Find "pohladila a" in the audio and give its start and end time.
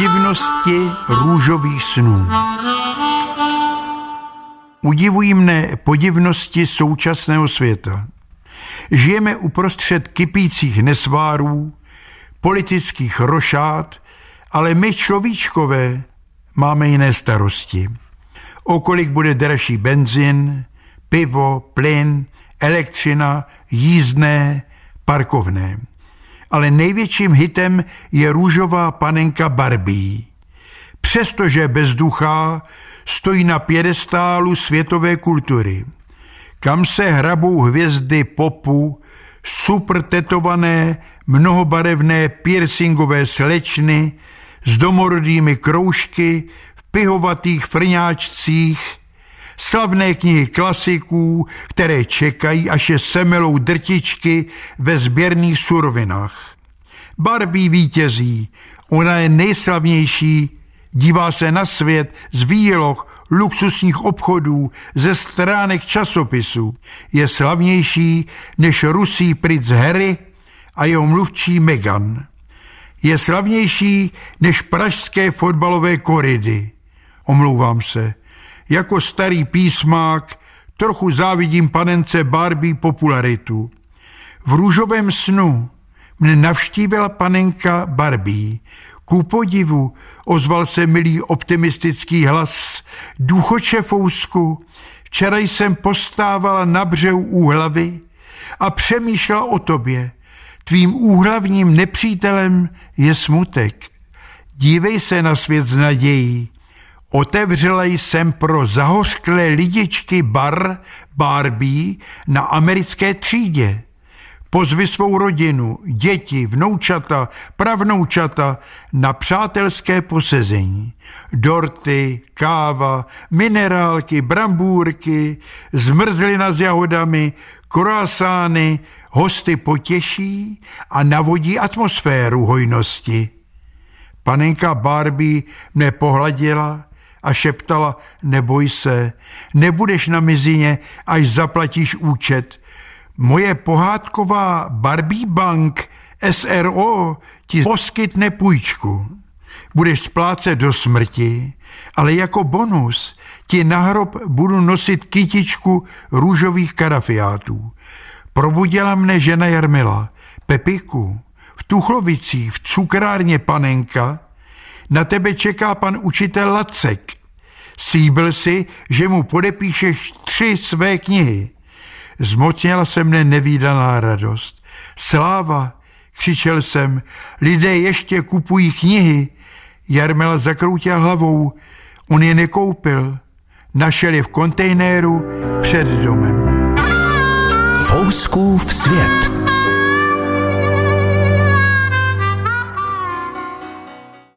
135.90-137.34